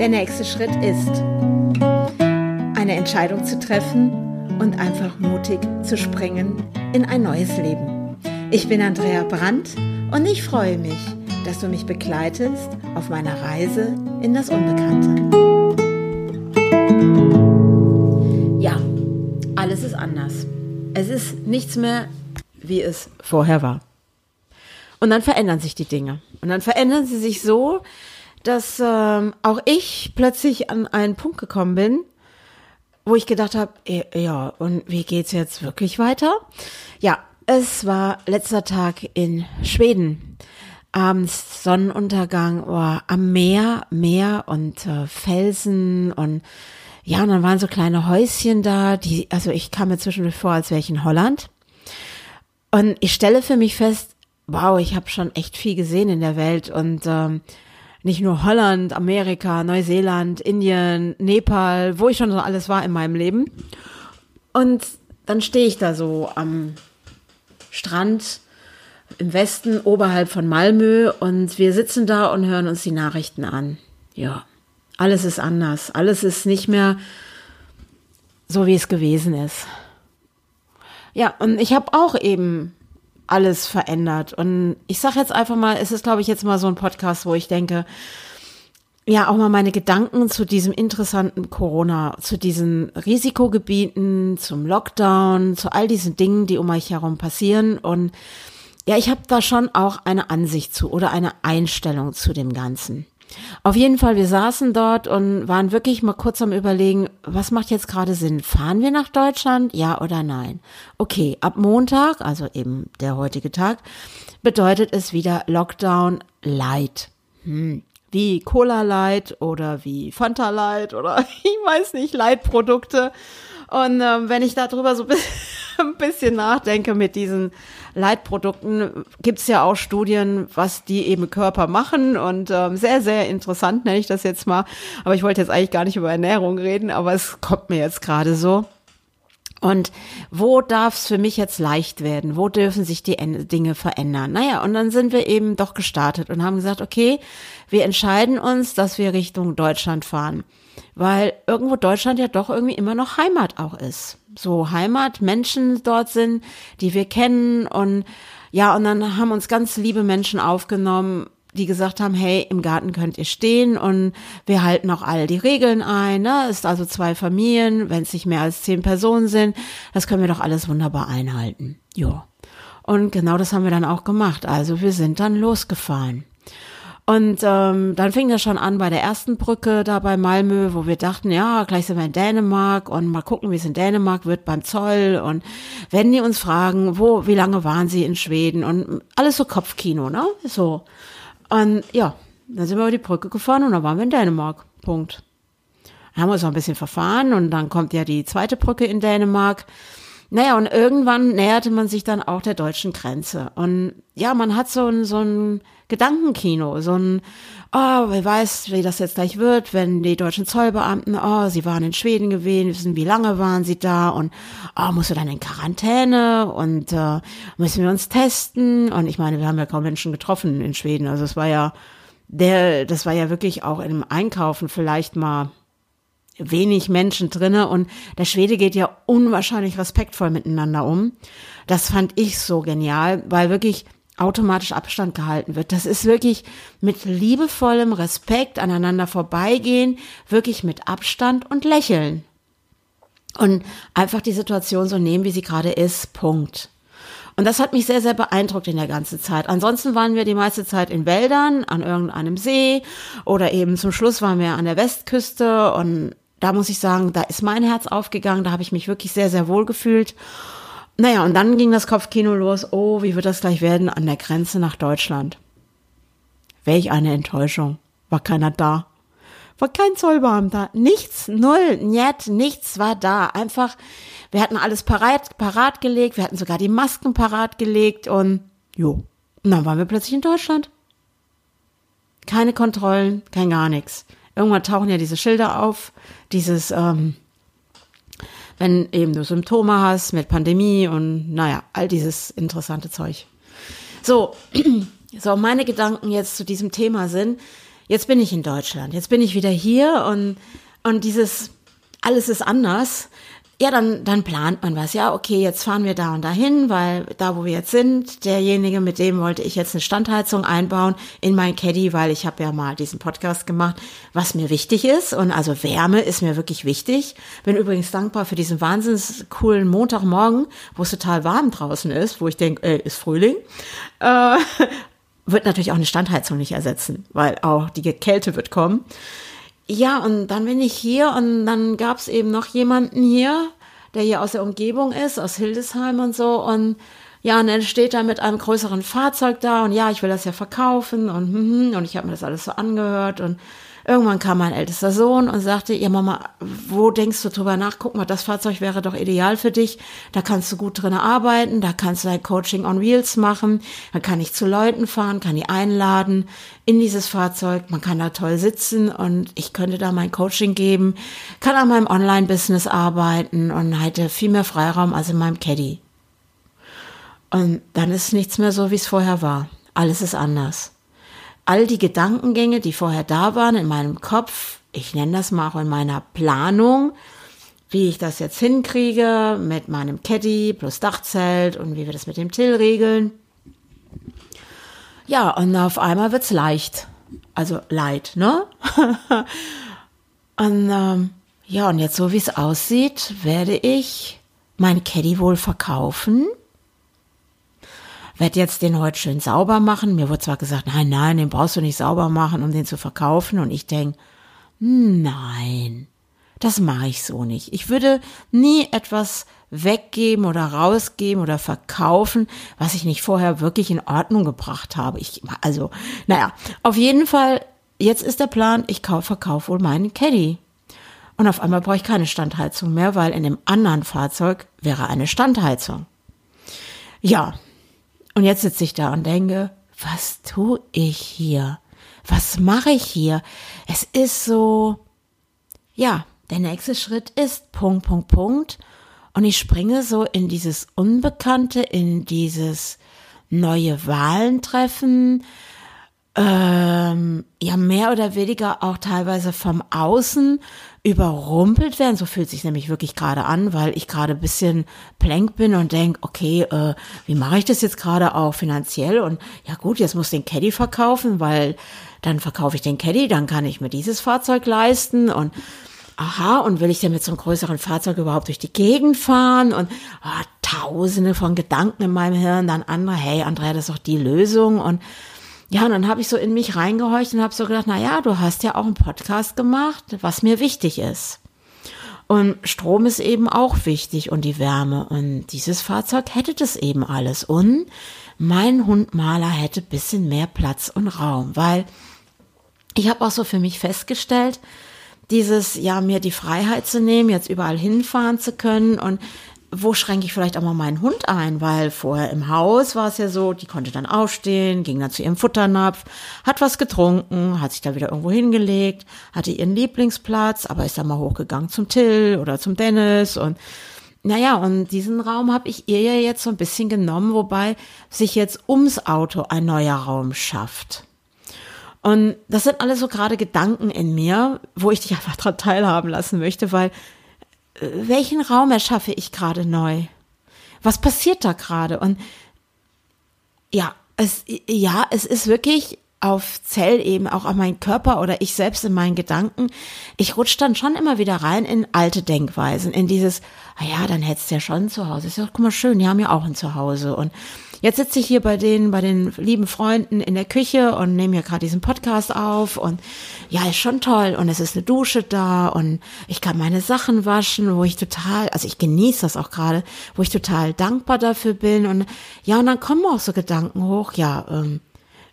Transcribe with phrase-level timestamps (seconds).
[0.00, 1.10] Der nächste Schritt ist,
[2.74, 6.64] eine Entscheidung zu treffen und einfach mutig zu springen
[6.94, 8.16] in ein neues Leben.
[8.50, 9.76] Ich bin Andrea Brandt
[10.10, 10.96] und ich freue mich,
[11.44, 15.20] dass du mich begleitest auf meiner Reise in das Unbekannte.
[18.58, 18.80] Ja,
[19.54, 20.46] alles ist anders.
[20.94, 22.08] Es ist nichts mehr,
[22.54, 23.80] wie es vorher war.
[24.98, 26.22] Und dann verändern sich die Dinge.
[26.40, 27.82] Und dann verändern sie sich so,
[28.42, 32.00] dass ähm, auch ich plötzlich an einen Punkt gekommen bin,
[33.04, 33.72] wo ich gedacht habe,
[34.14, 36.32] ja, und wie geht's jetzt wirklich weiter?
[37.00, 40.36] Ja, es war letzter Tag in Schweden.
[40.92, 46.42] Abends Sonnenuntergang, oh, am Meer, Meer und äh, Felsen und
[47.04, 50.52] ja, und dann waren so kleine Häuschen da, die, also ich kam mir zwischendurch vor,
[50.52, 51.50] als wäre ich in Holland.
[52.70, 54.14] Und ich stelle für mich fest,
[54.46, 57.40] wow, ich habe schon echt viel gesehen in der Welt und ähm,
[58.02, 63.14] nicht nur Holland, Amerika, Neuseeland, Indien, Nepal, wo ich schon so alles war in meinem
[63.14, 63.50] Leben.
[64.52, 64.86] Und
[65.26, 66.74] dann stehe ich da so am
[67.70, 68.40] Strand
[69.18, 73.76] im Westen oberhalb von Malmö und wir sitzen da und hören uns die Nachrichten an.
[74.14, 74.44] Ja,
[74.96, 75.90] alles ist anders.
[75.90, 76.96] Alles ist nicht mehr
[78.48, 79.66] so, wie es gewesen ist.
[81.12, 82.74] Ja, und ich habe auch eben
[83.30, 84.32] alles verändert.
[84.32, 87.26] Und ich sage jetzt einfach mal, es ist, glaube ich, jetzt mal so ein Podcast,
[87.26, 87.84] wo ich denke,
[89.06, 95.72] ja, auch mal meine Gedanken zu diesem interessanten Corona, zu diesen Risikogebieten, zum Lockdown, zu
[95.72, 97.78] all diesen Dingen, die um euch herum passieren.
[97.78, 98.12] Und
[98.86, 103.06] ja, ich habe da schon auch eine Ansicht zu oder eine Einstellung zu dem Ganzen.
[103.62, 107.70] Auf jeden Fall, wir saßen dort und waren wirklich mal kurz am Überlegen, was macht
[107.70, 108.40] jetzt gerade Sinn?
[108.40, 109.74] Fahren wir nach Deutschland?
[109.74, 110.60] Ja oder nein?
[110.98, 113.78] Okay, ab Montag, also eben der heutige Tag,
[114.42, 117.10] bedeutet es wieder Lockdown Light.
[117.44, 117.82] Hm.
[118.12, 123.12] Wie Cola Light oder wie Fanta Light oder ich weiß nicht, Light-Produkte.
[123.68, 125.59] Und äh, wenn ich darüber so ein bisschen
[126.32, 127.52] nachdenke mit diesen
[127.94, 133.84] Leitprodukten, gibt's ja auch Studien, was die eben Körper machen und ähm, sehr, sehr interessant
[133.84, 134.64] nenne ich das jetzt mal.
[135.04, 138.02] Aber ich wollte jetzt eigentlich gar nicht über Ernährung reden, aber es kommt mir jetzt
[138.02, 138.64] gerade so.
[139.60, 139.92] Und
[140.30, 142.36] wo darf es für mich jetzt leicht werden?
[142.36, 144.32] Wo dürfen sich die Dinge verändern?
[144.32, 147.18] Naja, und dann sind wir eben doch gestartet und haben gesagt, okay,
[147.68, 150.44] wir entscheiden uns, dass wir Richtung Deutschland fahren
[150.94, 154.18] weil irgendwo Deutschland ja doch irgendwie immer noch Heimat auch ist.
[154.38, 156.44] So Heimat, Menschen dort sind,
[156.80, 158.04] die wir kennen und
[158.52, 162.92] ja, und dann haben uns ganz liebe Menschen aufgenommen, die gesagt haben, hey, im Garten
[162.92, 164.12] könnt ihr stehen und
[164.46, 166.22] wir halten auch all die Regeln ein.
[166.22, 166.48] Ne?
[166.48, 169.56] Ist also zwei Familien, wenn es nicht mehr als zehn Personen sind,
[169.92, 171.78] das können wir doch alles wunderbar einhalten.
[171.94, 172.26] Ja.
[172.82, 174.46] Und genau das haben wir dann auch gemacht.
[174.46, 176.24] Also wir sind dann losgefahren.
[177.10, 180.86] Und ähm, dann fing das schon an bei der ersten Brücke da bei Malmö, wo
[180.86, 184.26] wir dachten, ja, gleich sind wir in Dänemark und mal gucken, wie es in Dänemark
[184.26, 185.20] wird beim Zoll.
[185.20, 185.42] Und
[185.90, 190.08] wenn die uns fragen, wo, wie lange waren sie in Schweden und alles so Kopfkino,
[190.08, 190.24] ne?
[190.44, 190.84] So.
[191.48, 192.14] Und ja,
[192.46, 194.64] dann sind wir über die Brücke gefahren und dann waren wir in Dänemark.
[194.80, 195.24] Punkt.
[196.14, 198.84] Dann haben wir uns noch ein bisschen verfahren und dann kommt ja die zweite Brücke
[198.84, 199.66] in Dänemark.
[200.32, 203.50] Naja, und irgendwann näherte man sich dann auch der deutschen Grenze.
[203.56, 205.60] Und ja, man hat so ein, so ein
[205.90, 207.20] Gedankenkino, so ein,
[207.72, 211.84] oh, wer weiß, wie das jetzt gleich wird, wenn die deutschen Zollbeamten, oh, sie waren
[211.84, 214.32] in Schweden gewesen, wie lange waren sie da und
[214.74, 217.20] oh, musst du dann in Quarantäne und äh,
[217.58, 218.90] müssen wir uns testen?
[218.90, 221.06] Und ich meine, wir haben ja kaum Menschen getroffen in Schweden.
[221.06, 221.74] Also es war ja
[222.32, 225.50] der, das war ja wirklich auch im Einkaufen vielleicht mal
[226.38, 231.12] wenig Menschen drinne und der Schwede geht ja unwahrscheinlich respektvoll miteinander um.
[231.66, 233.84] Das fand ich so genial, weil wirklich
[234.20, 235.72] automatisch Abstand gehalten wird.
[235.72, 236.44] Das ist wirklich
[236.80, 239.98] mit liebevollem Respekt aneinander vorbeigehen,
[240.28, 242.24] wirklich mit Abstand und Lächeln.
[243.38, 243.64] Und
[243.94, 246.12] einfach die Situation so nehmen, wie sie gerade ist.
[246.12, 246.68] Punkt.
[247.36, 249.48] Und das hat mich sehr, sehr beeindruckt in der ganzen Zeit.
[249.48, 252.82] Ansonsten waren wir die meiste Zeit in Wäldern, an irgendeinem See
[253.24, 257.22] oder eben zum Schluss waren wir an der Westküste und da muss ich sagen, da
[257.22, 260.14] ist mein Herz aufgegangen, da habe ich mich wirklich sehr, sehr wohl gefühlt.
[261.00, 262.74] Naja, und dann ging das Kopfkino los.
[262.74, 265.38] Oh, wie wird das gleich werden an der Grenze nach Deutschland?
[266.66, 267.78] Welch eine Enttäuschung.
[268.10, 268.86] War keiner da.
[269.58, 270.68] War kein Zollbeamter.
[270.74, 273.28] Nichts, null, njet, nichts war da.
[273.28, 273.78] Einfach,
[274.30, 276.18] wir hatten alles parat, parat gelegt.
[276.18, 278.40] Wir hatten sogar die Masken parat gelegt und
[278.76, 279.02] jo.
[279.42, 280.68] Und dann waren wir plötzlich in Deutschland.
[282.26, 284.04] Keine Kontrollen, kein gar nichts.
[284.36, 285.94] Irgendwann tauchen ja diese Schilder auf,
[286.30, 287.16] dieses, ähm,
[288.60, 293.24] wenn eben du Symptome hast mit Pandemie und naja, all dieses interessante Zeug.
[294.02, 294.34] So,
[295.18, 297.40] so meine Gedanken jetzt zu diesem Thema sind,
[297.88, 300.36] jetzt bin ich in Deutschland, jetzt bin ich wieder hier und,
[300.82, 301.50] und dieses,
[302.02, 303.08] alles ist anders
[303.60, 304.94] ja, dann, dann plant man was.
[304.94, 308.80] Ja, okay, jetzt fahren wir da und dahin, weil da, wo wir jetzt sind, derjenige,
[308.80, 312.52] mit dem wollte ich jetzt eine Standheizung einbauen in mein Caddy, weil ich habe ja
[312.52, 313.76] mal diesen Podcast gemacht,
[314.14, 315.12] was mir wichtig ist.
[315.12, 317.16] Und also Wärme ist mir wirklich wichtig.
[317.44, 322.28] Bin übrigens dankbar für diesen wahnsinnig coolen Montagmorgen, wo es total warm draußen ist, wo
[322.28, 323.36] ich denke, ey, ist Frühling.
[323.98, 324.36] Äh,
[325.26, 328.86] wird natürlich auch eine Standheizung nicht ersetzen, weil auch die Kälte wird kommen.
[329.72, 333.50] Ja, und dann bin ich hier und dann gab es eben noch jemanden hier,
[333.94, 336.44] der hier aus der Umgebung ist, aus Hildesheim und so.
[336.44, 336.74] Und
[337.22, 340.24] ja, und dann steht er mit einem größeren Fahrzeug da und ja, ich will das
[340.24, 343.38] ja verkaufen und, hm, hm, und ich habe mir das alles so angehört und
[343.86, 346.20] Irgendwann kam mein ältester Sohn und sagte, ja Mama,
[346.68, 347.78] wo denkst du drüber nach?
[347.78, 349.78] Guck mal, das Fahrzeug wäre doch ideal für dich.
[350.12, 353.62] Da kannst du gut drin arbeiten, da kannst du dein Coaching on Wheels machen,
[353.92, 356.28] da kann ich zu Leuten fahren, kann die einladen
[356.66, 360.94] in dieses Fahrzeug, man kann da toll sitzen und ich könnte da mein Coaching geben,
[361.40, 365.80] kann an meinem Online-Business arbeiten und hätte viel mehr Freiraum als in meinem Caddy.
[367.30, 369.48] Und dann ist nichts mehr so, wie es vorher war.
[369.72, 370.72] Alles ist anders
[371.50, 375.56] all die Gedankengänge, die vorher da waren in meinem Kopf, ich nenne das mal auch
[375.56, 376.92] in meiner Planung,
[377.70, 382.16] wie ich das jetzt hinkriege mit meinem Caddy plus Dachzelt und wie wir das mit
[382.16, 383.10] dem Till regeln.
[385.08, 386.86] Ja, und auf einmal wird's leicht.
[387.34, 388.44] Also leid, ne?
[390.36, 391.10] und ähm,
[391.48, 394.20] ja, und jetzt so wie es aussieht, werde ich
[394.56, 396.28] mein Caddy wohl verkaufen
[398.20, 399.96] werde jetzt den heute schön sauber machen.
[399.96, 402.76] Mir wurde zwar gesagt, nein, nein, den brauchst du nicht sauber machen, um den zu
[402.76, 403.38] verkaufen.
[403.38, 403.98] Und ich denke,
[404.58, 405.86] nein,
[406.38, 407.54] das mache ich so nicht.
[407.54, 408.00] Ich würde
[408.30, 412.26] nie etwas weggeben oder rausgeben oder verkaufen,
[412.58, 415.00] was ich nicht vorher wirklich in Ordnung gebracht habe.
[415.00, 415.70] Ich, also,
[416.06, 416.32] naja,
[416.62, 417.40] auf jeden Fall,
[417.78, 420.36] jetzt ist der Plan, ich kaufe, verkaufe wohl meinen Caddy.
[421.16, 425.06] Und auf einmal brauche ich keine Standheizung mehr, weil in dem anderen Fahrzeug wäre eine
[425.06, 425.86] Standheizung.
[427.00, 427.34] Ja,
[428.20, 429.50] und jetzt sitze ich da und denke,
[429.82, 431.58] was tue ich hier?
[432.06, 433.22] Was mache ich hier?
[433.66, 434.84] Es ist so,
[435.72, 438.58] ja, der nächste Schritt ist Punkt, Punkt, Punkt.
[439.14, 442.76] Und ich springe so in dieses Unbekannte, in dieses
[443.30, 445.24] neue Wahlen treffen,
[446.16, 450.40] ähm, ja mehr oder weniger auch teilweise vom Außen
[450.82, 451.96] überrumpelt werden.
[451.96, 454.64] So fühlt sich nämlich wirklich gerade an, weil ich gerade ein bisschen
[454.98, 456.74] plank bin und denk, okay, äh,
[457.06, 459.00] wie mache ich das jetzt gerade auch finanziell?
[459.00, 461.54] Und ja gut, jetzt muss den Caddy verkaufen, weil
[462.02, 465.32] dann verkaufe ich den Caddy, dann kann ich mir dieses Fahrzeug leisten und
[465.96, 469.52] aha, und will ich denn mit so einem größeren Fahrzeug überhaupt durch die Gegend fahren?
[469.52, 469.70] Und
[470.02, 473.98] oh, tausende von Gedanken in meinem Hirn, dann andere, hey, Andrea, das ist doch die
[473.98, 474.80] Lösung und
[475.50, 478.00] ja, und dann habe ich so in mich reingehorcht und habe so gedacht, na ja,
[478.00, 481.18] du hast ja auch einen Podcast gemacht, was mir wichtig ist.
[482.06, 484.88] Und Strom ist eben auch wichtig und die Wärme.
[484.88, 487.24] Und dieses Fahrzeug hätte das eben alles.
[487.24, 487.66] Und
[488.18, 491.66] mein Hundmaler hätte bisschen mehr Platz und Raum, weil
[492.76, 494.40] ich habe auch so für mich festgestellt,
[495.10, 499.00] dieses, ja, mir die Freiheit zu nehmen, jetzt überall hinfahren zu können und
[499.52, 501.40] wo schränke ich vielleicht auch mal meinen Hund ein?
[501.40, 505.02] Weil vorher im Haus war es ja so, die konnte dann aufstehen, ging dann zu
[505.02, 505.84] ihrem Futternapf,
[506.24, 510.86] hat was getrunken, hat sich da wieder irgendwo hingelegt, hatte ihren Lieblingsplatz, aber ist dann
[510.86, 513.36] mal hochgegangen zum Till oder zum Dennis und
[514.02, 517.56] naja, und diesen Raum habe ich ihr ja jetzt so ein bisschen genommen, wobei
[517.90, 520.84] sich jetzt ums Auto ein neuer Raum schafft.
[521.82, 525.90] Und das sind alles so gerade Gedanken in mir, wo ich dich einfach daran teilhaben
[525.90, 526.70] lassen möchte, weil
[527.60, 529.82] welchen Raum erschaffe ich gerade neu?
[530.62, 531.80] Was passiert da gerade?
[531.80, 531.98] Und
[533.52, 538.64] ja, es, ja, es ist wirklich auf Zellebene, auch an meinen Körper oder ich selbst
[538.64, 539.48] in meinen Gedanken,
[539.98, 543.20] ich rutsche dann schon immer wieder rein in alte Denkweisen, in dieses,
[543.56, 545.08] ah ja, dann hättest du ja schon ein Zuhause.
[545.08, 546.96] Ist ja, guck mal schön, die haben ja auch ein Zuhause.
[546.96, 547.12] Und
[547.62, 551.14] Jetzt sitze ich hier bei den, bei den lieben Freunden in der Küche und nehme
[551.14, 552.80] hier gerade diesen Podcast auf und
[553.28, 557.04] ja, ist schon toll und es ist eine Dusche da und ich kann meine Sachen
[557.04, 559.62] waschen, wo ich total, also ich genieße das auch gerade,
[559.94, 561.84] wo ich total dankbar dafür bin und
[562.24, 564.60] ja, und dann kommen auch so Gedanken hoch, ja, ähm,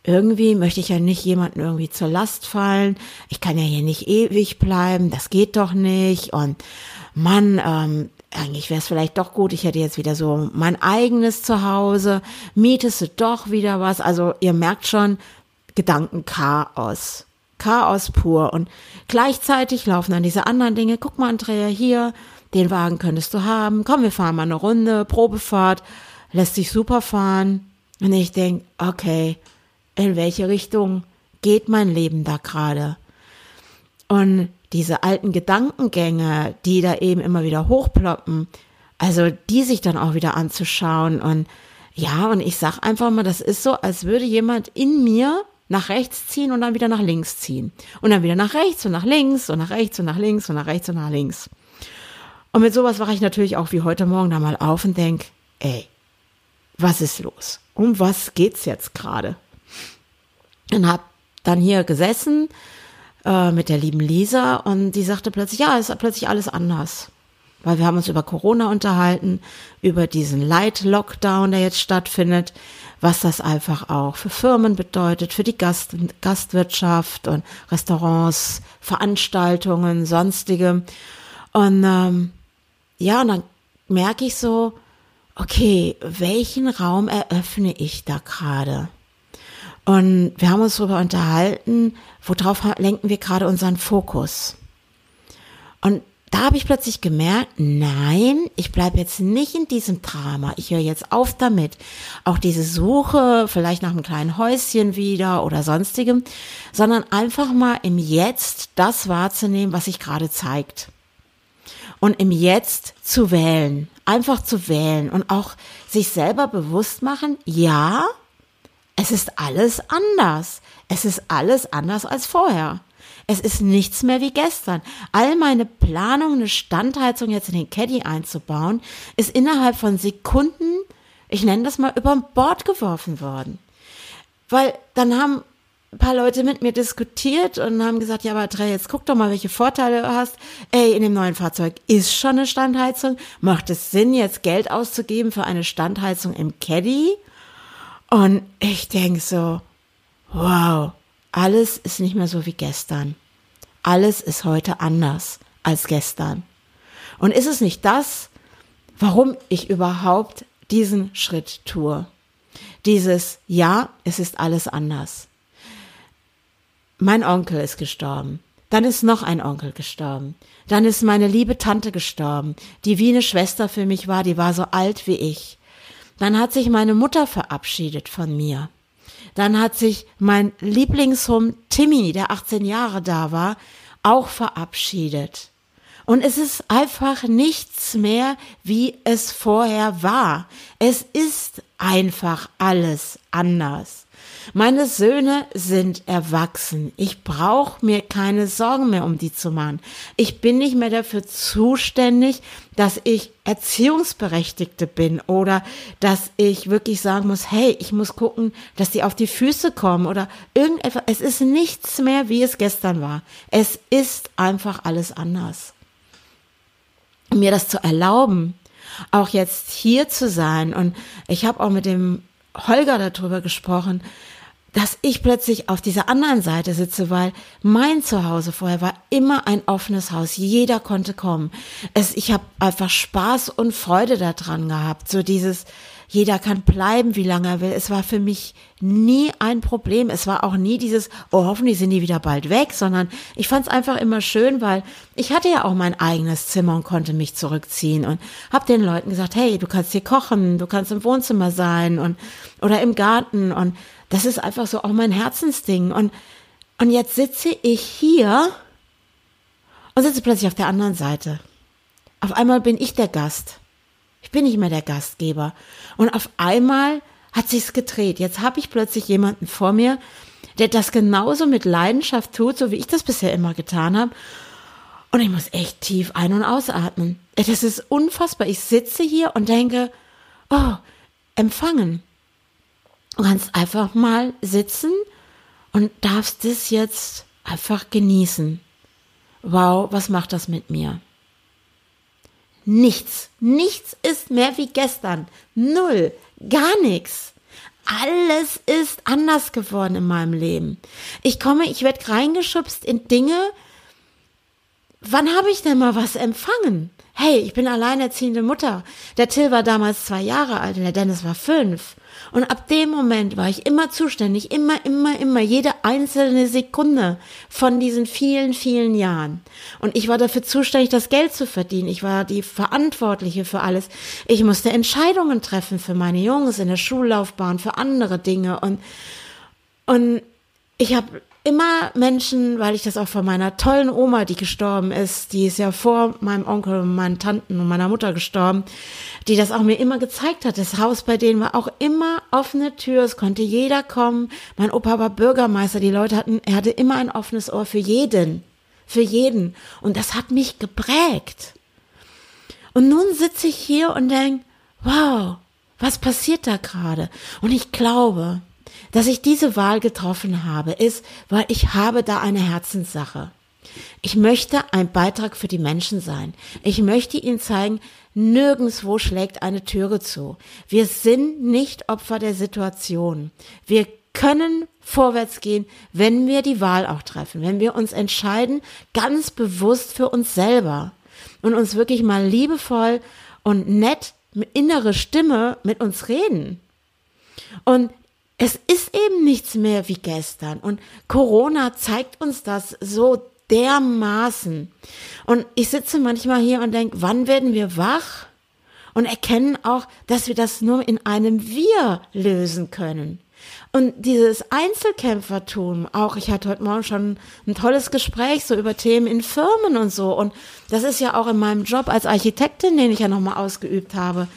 [0.08, 2.96] irgendwie möchte ich ja nicht jemanden irgendwie zur Last fallen.
[3.28, 6.32] Ich kann ja hier nicht ewig bleiben, das geht doch nicht.
[6.32, 6.64] Und
[7.14, 11.44] Mann, ähm, eigentlich wäre es vielleicht doch gut, ich hätte jetzt wieder so mein eigenes
[11.44, 12.22] Zuhause,
[12.56, 14.02] mietest du doch wieder was.
[14.02, 15.18] Also ihr merkt schon,
[15.76, 17.26] Gedankenchaos.
[17.60, 18.54] Chaos pur.
[18.54, 18.70] Und
[19.08, 20.98] gleichzeitig laufen dann diese anderen Dinge.
[20.98, 22.14] Guck mal, Andrea, hier,
[22.54, 23.84] den Wagen könntest du haben.
[23.84, 25.84] Komm, wir fahren mal eine Runde, Probefahrt,
[26.32, 27.70] lässt sich super fahren.
[28.00, 29.38] Und ich denk, okay,
[29.96, 31.04] in welche Richtung
[31.42, 32.98] geht mein Leben da gerade?
[34.08, 38.48] Und diese alten Gedankengänge, die da eben immer wieder hochploppen,
[38.98, 41.48] also die sich dann auch wieder anzuschauen und
[41.94, 45.90] ja, und ich sag einfach mal, das ist so, als würde jemand in mir nach
[45.90, 47.72] rechts ziehen und dann wieder nach links ziehen.
[48.02, 50.56] Und dann wieder nach rechts und nach links und nach rechts und nach links und
[50.56, 51.50] nach rechts und nach links.
[52.52, 55.26] Und mit sowas wache ich natürlich auch wie heute Morgen da mal auf und denk,
[55.60, 55.88] ey,
[56.78, 57.60] was ist los?
[57.74, 59.36] Um was geht's jetzt gerade?
[60.72, 61.04] Und hab
[61.44, 62.50] dann hier gesessen
[63.28, 67.12] äh, mit der lieben Lisa und die sagte plötzlich, ja, ist plötzlich alles anders
[67.64, 69.42] weil wir haben uns über Corona unterhalten,
[69.82, 72.54] über diesen Light-Lockdown, der jetzt stattfindet,
[73.02, 80.84] was das einfach auch für Firmen bedeutet, für die Gast Gastwirtschaft und Restaurants, Veranstaltungen, sonstige.
[81.52, 82.32] Und ähm,
[83.00, 83.44] ja, und dann
[83.88, 84.74] merke ich so,
[85.36, 88.88] okay, welchen Raum eröffne ich da gerade?
[89.88, 94.58] Und wir haben uns darüber unterhalten, worauf lenken wir gerade unseren Fokus?
[95.80, 100.52] Und da habe ich plötzlich gemerkt, nein, ich bleibe jetzt nicht in diesem Drama.
[100.58, 101.78] Ich höre jetzt auf damit.
[102.26, 106.26] Auch diese Suche, vielleicht nach einem kleinen Häuschen wieder oder sonstigem,
[106.74, 110.90] sondern einfach mal im Jetzt das wahrzunehmen, was sich gerade zeigt.
[112.02, 115.54] Und im Jetzt zu wählen, einfach zu wählen und auch
[115.88, 118.04] sich selber bewusst machen, ja,
[118.98, 120.62] es ist alles anders.
[120.90, 122.82] Es ist alles anders als vorher.
[123.28, 124.82] Es ist nichts mehr wie gestern.
[125.12, 128.82] All meine Planung, eine Standheizung jetzt in den Caddy einzubauen,
[129.16, 130.80] ist innerhalb von Sekunden,
[131.30, 133.60] ich nenne das mal, über Bord geworfen worden.
[134.50, 135.44] Weil dann haben
[135.92, 139.16] ein paar Leute mit mir diskutiert und haben gesagt, ja, aber Trey, jetzt guck doch
[139.16, 140.36] mal, welche Vorteile du hast.
[140.72, 143.18] Ey, in dem neuen Fahrzeug ist schon eine Standheizung.
[143.42, 147.16] Macht es Sinn, jetzt Geld auszugeben für eine Standheizung im Caddy?
[148.10, 149.62] Und ich denk so,
[150.32, 150.92] wow,
[151.32, 153.16] alles ist nicht mehr so wie gestern.
[153.84, 156.44] Alles ist heute anders als gestern.
[157.20, 158.30] Und ist es nicht das,
[158.98, 162.06] warum ich überhaupt diesen Schritt tue?
[162.86, 165.28] Dieses, ja, es ist alles anders.
[166.98, 168.40] Mein Onkel ist gestorben.
[168.70, 170.36] Dann ist noch ein Onkel gestorben.
[170.68, 174.54] Dann ist meine liebe Tante gestorben, die wie eine Schwester für mich war, die war
[174.54, 175.58] so alt wie ich.
[176.18, 178.70] Dann hat sich meine Mutter verabschiedet von mir.
[179.36, 183.58] Dann hat sich mein Lieblingshund Timmy, der 18 Jahre da war,
[184.02, 185.52] auch verabschiedet.
[186.06, 190.48] Und es ist einfach nichts mehr, wie es vorher war.
[190.80, 194.07] Es ist einfach alles anders.
[194.54, 196.94] Meine Söhne sind erwachsen.
[196.96, 199.80] Ich brauche mir keine Sorgen mehr um die zu machen.
[200.16, 202.42] Ich bin nicht mehr dafür zuständig,
[202.76, 205.64] dass ich Erziehungsberechtigte bin oder
[206.00, 210.06] dass ich wirklich sagen muss, hey, ich muss gucken, dass die auf die Füße kommen
[210.06, 211.04] oder irgendetwas.
[211.08, 213.22] Es ist nichts mehr, wie es gestern war.
[213.52, 215.74] Es ist einfach alles anders.
[217.34, 218.54] mir das zu erlauben,
[219.12, 220.96] auch jetzt hier zu sein und
[221.28, 222.24] ich habe auch mit dem
[222.56, 224.02] Holger darüber gesprochen,
[224.78, 229.64] dass ich plötzlich auf dieser anderen Seite sitze, weil mein Zuhause vorher war immer ein
[229.66, 230.38] offenes Haus.
[230.38, 231.50] Jeder konnte kommen.
[231.96, 235.10] Es, ich habe einfach Spaß und Freude daran gehabt.
[235.10, 235.66] So dieses,
[236.10, 237.74] jeder kann bleiben, wie lange er will.
[237.74, 240.10] Es war für mich nie ein Problem.
[240.10, 243.68] Es war auch nie dieses, oh, hoffentlich sind die wieder bald weg, sondern ich fand
[243.68, 244.84] es einfach immer schön, weil
[245.16, 248.22] ich hatte ja auch mein eigenes Zimmer und konnte mich zurückziehen und
[248.54, 252.18] habe den Leuten gesagt, hey, du kannst hier kochen, du kannst im Wohnzimmer sein und
[252.62, 253.76] oder im Garten und
[254.08, 255.92] das ist einfach so auch mein Herzensding.
[255.92, 256.14] Und,
[256.80, 258.50] und jetzt sitze ich hier
[259.94, 261.40] und sitze plötzlich auf der anderen Seite.
[262.22, 263.60] Auf einmal bin ich der Gast.
[264.22, 265.54] Ich bin nicht mehr der Gastgeber.
[265.96, 267.02] Und auf einmal
[267.34, 268.20] hat sich's gedreht.
[268.20, 270.00] Jetzt habe ich plötzlich jemanden vor mir,
[270.58, 274.12] der das genauso mit Leidenschaft tut, so wie ich das bisher immer getan habe.
[275.12, 277.20] Und ich muss echt tief ein- und ausatmen.
[277.36, 278.48] Das ist unfassbar.
[278.48, 279.92] Ich sitze hier und denke,
[280.50, 280.74] oh,
[281.36, 282.04] empfangen.
[283.16, 284.92] Du kannst einfach mal sitzen
[285.72, 288.60] und darfst es jetzt einfach genießen.
[289.44, 291.00] Wow, was macht das mit mir?
[292.70, 295.30] Nichts, nichts ist mehr wie gestern.
[295.56, 296.12] Null,
[296.50, 297.32] gar nichts.
[297.86, 300.78] Alles ist anders geworden in meinem Leben.
[301.24, 303.40] Ich komme, ich werde reingeschubst in Dinge.
[305.02, 306.90] Wann habe ich denn mal was empfangen?
[307.14, 308.84] Hey, ich bin alleinerziehende Mutter.
[309.18, 311.96] Der Till war damals zwei Jahre alt und der Dennis war fünf.
[312.32, 317.18] Und ab dem Moment war ich immer zuständig, immer, immer, immer, jede einzelne Sekunde
[317.50, 319.42] von diesen vielen, vielen Jahren.
[319.80, 321.88] Und ich war dafür zuständig, das Geld zu verdienen.
[321.88, 323.90] Ich war die Verantwortliche für alles.
[324.28, 328.60] Ich musste Entscheidungen treffen für meine Jungs in der Schullaufbahn, für andere Dinge.
[328.60, 328.80] Und,
[329.86, 330.22] und
[330.78, 335.32] ich habe immer Menschen, weil ich das auch von meiner tollen Oma, die gestorben ist,
[335.32, 338.66] die ist ja vor meinem Onkel und meinen Tanten und meiner Mutter gestorben,
[339.30, 340.58] die das auch mir immer gezeigt hat.
[340.58, 344.30] Das Haus bei denen war auch immer offene Tür, es konnte jeder kommen.
[344.58, 348.44] Mein Opa war Bürgermeister, die Leute hatten, er hatte immer ein offenes Ohr für jeden,
[348.86, 349.56] für jeden.
[349.80, 351.54] Und das hat mich geprägt.
[352.74, 354.44] Und nun sitze ich hier und denke,
[354.82, 355.38] wow,
[355.80, 357.10] was passiert da gerade?
[357.40, 358.42] Und ich glaube,
[358.92, 363.32] dass ich diese Wahl getroffen habe, ist, weil ich habe da eine Herzenssache.
[364.02, 366.34] Ich möchte ein Beitrag für die Menschen sein.
[366.64, 367.80] Ich möchte ihnen zeigen,
[368.14, 370.38] nirgendswo schlägt eine Türe zu.
[370.68, 373.32] Wir sind nicht Opfer der Situation.
[373.66, 378.62] Wir können vorwärts gehen, wenn wir die Wahl auch treffen, wenn wir uns entscheiden,
[378.94, 380.94] ganz bewusst für uns selber
[381.42, 383.02] und uns wirklich mal liebevoll
[383.44, 384.14] und nett
[384.54, 386.60] innere Stimme mit uns reden.
[387.64, 387.92] Und
[388.38, 390.60] es ist eben nichts mehr wie gestern.
[390.60, 394.72] Und Corona zeigt uns das so dermaßen.
[395.26, 398.28] Und ich sitze manchmal hier und denke, wann werden wir wach?
[398.94, 403.20] Und erkennen auch, dass wir das nur in einem Wir lösen können.
[403.72, 409.06] Und dieses Einzelkämpfertum, auch ich hatte heute Morgen schon ein tolles Gespräch so über Themen
[409.06, 410.18] in Firmen und so.
[410.18, 410.34] Und
[410.70, 414.28] das ist ja auch in meinem Job als Architektin, den ich ja nochmal ausgeübt habe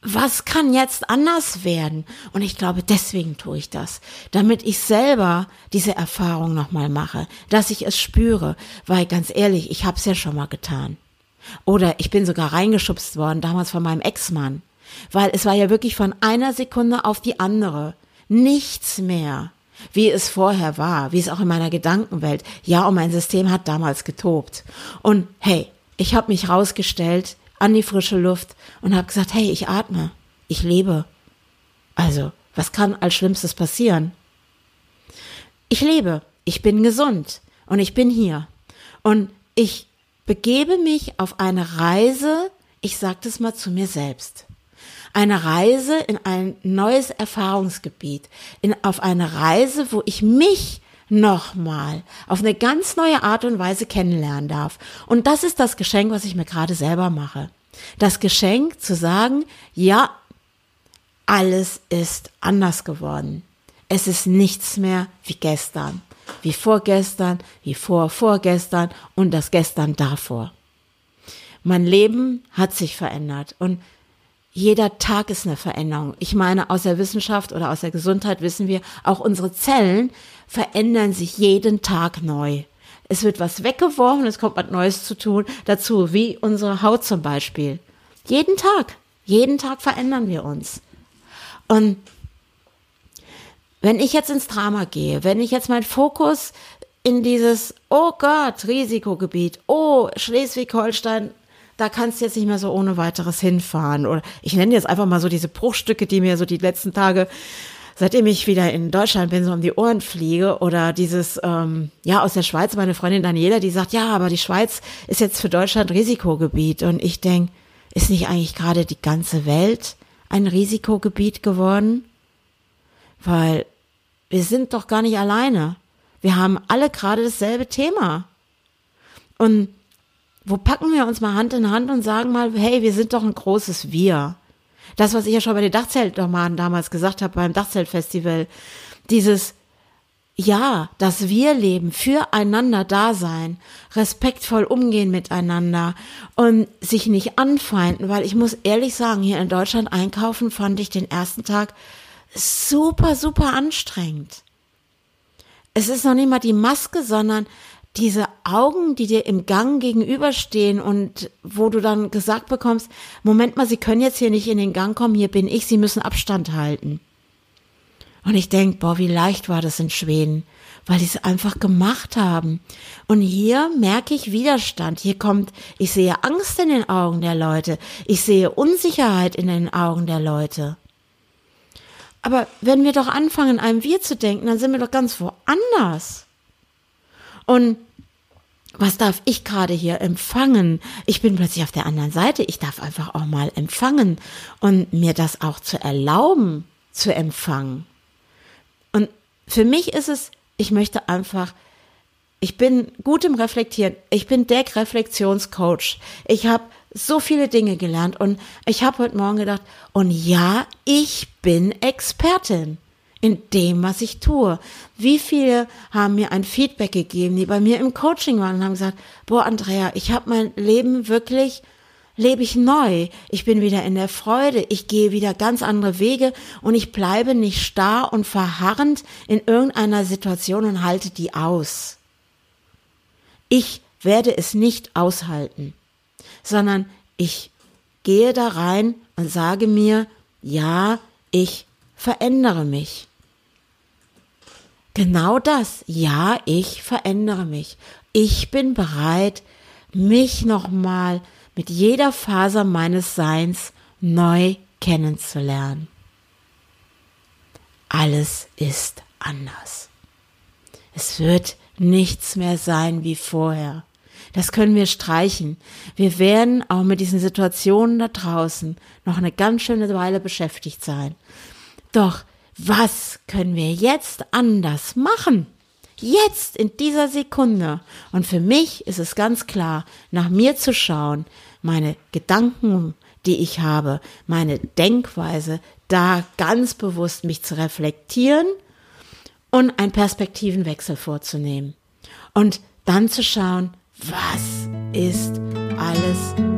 [0.00, 2.04] was kann jetzt anders werden?
[2.32, 4.00] Und ich glaube, deswegen tue ich das,
[4.30, 9.84] damit ich selber diese Erfahrung nochmal mache, dass ich es spüre, weil ganz ehrlich, ich
[9.84, 10.96] habe es ja schon mal getan.
[11.64, 14.62] Oder ich bin sogar reingeschubst worden, damals von meinem Ex-Mann,
[15.10, 17.94] weil es war ja wirklich von einer Sekunde auf die andere
[18.28, 19.50] nichts mehr,
[19.92, 22.44] wie es vorher war, wie es auch in meiner Gedankenwelt.
[22.64, 24.64] Ja, und mein System hat damals getobt.
[25.02, 29.68] Und hey, ich habe mich rausgestellt, an die frische Luft und habe gesagt, hey, ich
[29.68, 30.10] atme,
[30.46, 31.04] ich lebe.
[31.94, 34.12] Also, was kann als Schlimmstes passieren?
[35.68, 38.48] Ich lebe, ich bin gesund und ich bin hier.
[39.02, 39.86] Und ich
[40.26, 44.46] begebe mich auf eine Reise, ich sage das mal zu mir selbst.
[45.12, 48.28] Eine Reise in ein neues Erfahrungsgebiet,
[48.60, 53.86] in, auf eine Reise, wo ich mich nochmal auf eine ganz neue Art und Weise
[53.86, 54.78] kennenlernen darf.
[55.06, 57.50] Und das ist das Geschenk, was ich mir gerade selber mache.
[57.98, 59.44] Das Geschenk zu sagen,
[59.74, 60.10] ja,
[61.26, 63.42] alles ist anders geworden.
[63.88, 66.02] Es ist nichts mehr wie gestern,
[66.42, 70.52] wie vorgestern, wie vor vorgestern und das gestern davor.
[71.62, 73.80] Mein Leben hat sich verändert und
[74.52, 76.14] jeder Tag ist eine Veränderung.
[76.18, 80.10] Ich meine, aus der Wissenschaft oder aus der Gesundheit wissen wir, auch unsere Zellen
[80.46, 82.64] verändern sich jeden Tag neu.
[83.08, 87.22] Es wird was weggeworfen, es kommt was Neues zu tun dazu, wie unsere Haut zum
[87.22, 87.78] Beispiel.
[88.26, 90.82] Jeden Tag, jeden Tag verändern wir uns.
[91.68, 91.96] Und
[93.80, 96.52] wenn ich jetzt ins Drama gehe, wenn ich jetzt meinen Fokus
[97.02, 101.30] in dieses, oh Gott, Risikogebiet, oh, Schleswig-Holstein,
[101.78, 104.04] da kannst du jetzt nicht mehr so ohne weiteres hinfahren.
[104.04, 107.28] Oder ich nenne jetzt einfach mal so diese Bruchstücke, die mir so die letzten Tage,
[107.94, 110.58] seitdem ich wieder in Deutschland bin, so um die Ohren fliege.
[110.58, 114.38] Oder dieses, ähm, ja, aus der Schweiz, meine Freundin Daniela, die sagt, ja, aber die
[114.38, 116.82] Schweiz ist jetzt für Deutschland Risikogebiet.
[116.82, 117.50] Und ich denk,
[117.94, 119.94] ist nicht eigentlich gerade die ganze Welt
[120.28, 122.04] ein Risikogebiet geworden?
[123.22, 123.66] Weil
[124.30, 125.76] wir sind doch gar nicht alleine.
[126.22, 128.24] Wir haben alle gerade dasselbe Thema.
[129.38, 129.68] Und
[130.48, 133.22] wo packen wir uns mal Hand in Hand und sagen mal, hey, wir sind doch
[133.22, 134.36] ein großes Wir.
[134.96, 138.46] Das, was ich ja schon bei den Dachzeltnomaden damals gesagt habe, beim Dachzeltfestival,
[139.10, 139.54] dieses,
[140.34, 143.58] ja, das Wir-Leben, füreinander da sein,
[143.94, 145.94] respektvoll umgehen miteinander
[146.34, 150.90] und sich nicht anfeinden, weil ich muss ehrlich sagen, hier in Deutschland einkaufen fand ich
[150.90, 151.74] den ersten Tag
[152.34, 154.42] super, super anstrengend.
[155.74, 157.46] Es ist noch nicht mal die Maske, sondern
[157.98, 162.88] diese Augen, die dir im Gang gegenüberstehen und wo du dann gesagt bekommst,
[163.22, 165.78] Moment mal, Sie können jetzt hier nicht in den Gang kommen, hier bin ich, Sie
[165.78, 167.00] müssen Abstand halten.
[168.24, 170.44] Und ich denk, boah, wie leicht war das in Schweden,
[170.86, 172.60] weil die es einfach gemacht haben.
[173.06, 175.00] Und hier merke ich Widerstand.
[175.00, 177.78] Hier kommt, ich sehe Angst in den Augen der Leute.
[178.06, 180.76] Ich sehe Unsicherheit in den Augen der Leute.
[182.22, 186.26] Aber wenn wir doch anfangen, einem Wir zu denken, dann sind wir doch ganz woanders.
[187.46, 187.78] Und
[188.78, 190.80] was darf ich gerade hier empfangen?
[191.06, 192.42] Ich bin plötzlich auf der anderen Seite.
[192.44, 194.18] Ich darf einfach auch mal empfangen
[194.60, 197.86] und mir das auch zu erlauben, zu empfangen.
[198.92, 199.08] Und
[199.46, 201.54] für mich ist es, ich möchte einfach,
[202.40, 203.96] ich bin gut im Reflektieren.
[204.10, 205.98] Ich bin der Reflexionscoach.
[206.26, 206.64] Ich habe
[206.94, 209.62] so viele Dinge gelernt und ich habe heute Morgen gedacht,
[209.92, 212.78] und ja, ich bin Expertin.
[213.20, 214.58] In dem, was ich tue.
[214.96, 218.72] Wie viele haben mir ein Feedback gegeben, die bei mir im Coaching waren und haben
[218.72, 221.62] gesagt, boah, Andrea, ich habe mein Leben wirklich
[222.18, 223.08] lebe ich neu.
[223.30, 224.66] Ich bin wieder in der Freude.
[224.68, 230.04] Ich gehe wieder ganz andere Wege und ich bleibe nicht starr und verharrend in irgendeiner
[230.04, 231.96] Situation und halte die aus.
[233.48, 235.72] Ich werde es nicht aushalten,
[236.42, 237.50] sondern ich
[238.02, 240.06] gehe da rein und sage mir,
[240.42, 240.98] ja,
[241.30, 243.07] ich verändere mich.
[244.98, 247.78] Genau das, ja, ich verändere mich.
[248.12, 249.44] Ich bin bereit,
[249.94, 251.20] mich nochmal
[251.54, 255.86] mit jeder Faser meines Seins neu kennenzulernen.
[257.88, 259.88] Alles ist anders.
[260.96, 263.84] Es wird nichts mehr sein wie vorher.
[264.32, 265.58] Das können wir streichen.
[265.94, 271.14] Wir werden auch mit diesen Situationen da draußen noch eine ganz schöne Weile beschäftigt sein.
[271.92, 272.24] Doch
[272.58, 275.46] was können wir jetzt anders machen?
[276.00, 277.80] Jetzt in dieser Sekunde.
[278.12, 281.24] Und für mich ist es ganz klar, nach mir zu schauen,
[281.62, 282.94] meine Gedanken,
[283.26, 288.46] die ich habe, meine Denkweise, da ganz bewusst mich zu reflektieren
[289.50, 291.74] und einen Perspektivenwechsel vorzunehmen.
[292.34, 295.40] Und dann zu schauen, was ist
[295.78, 296.57] alles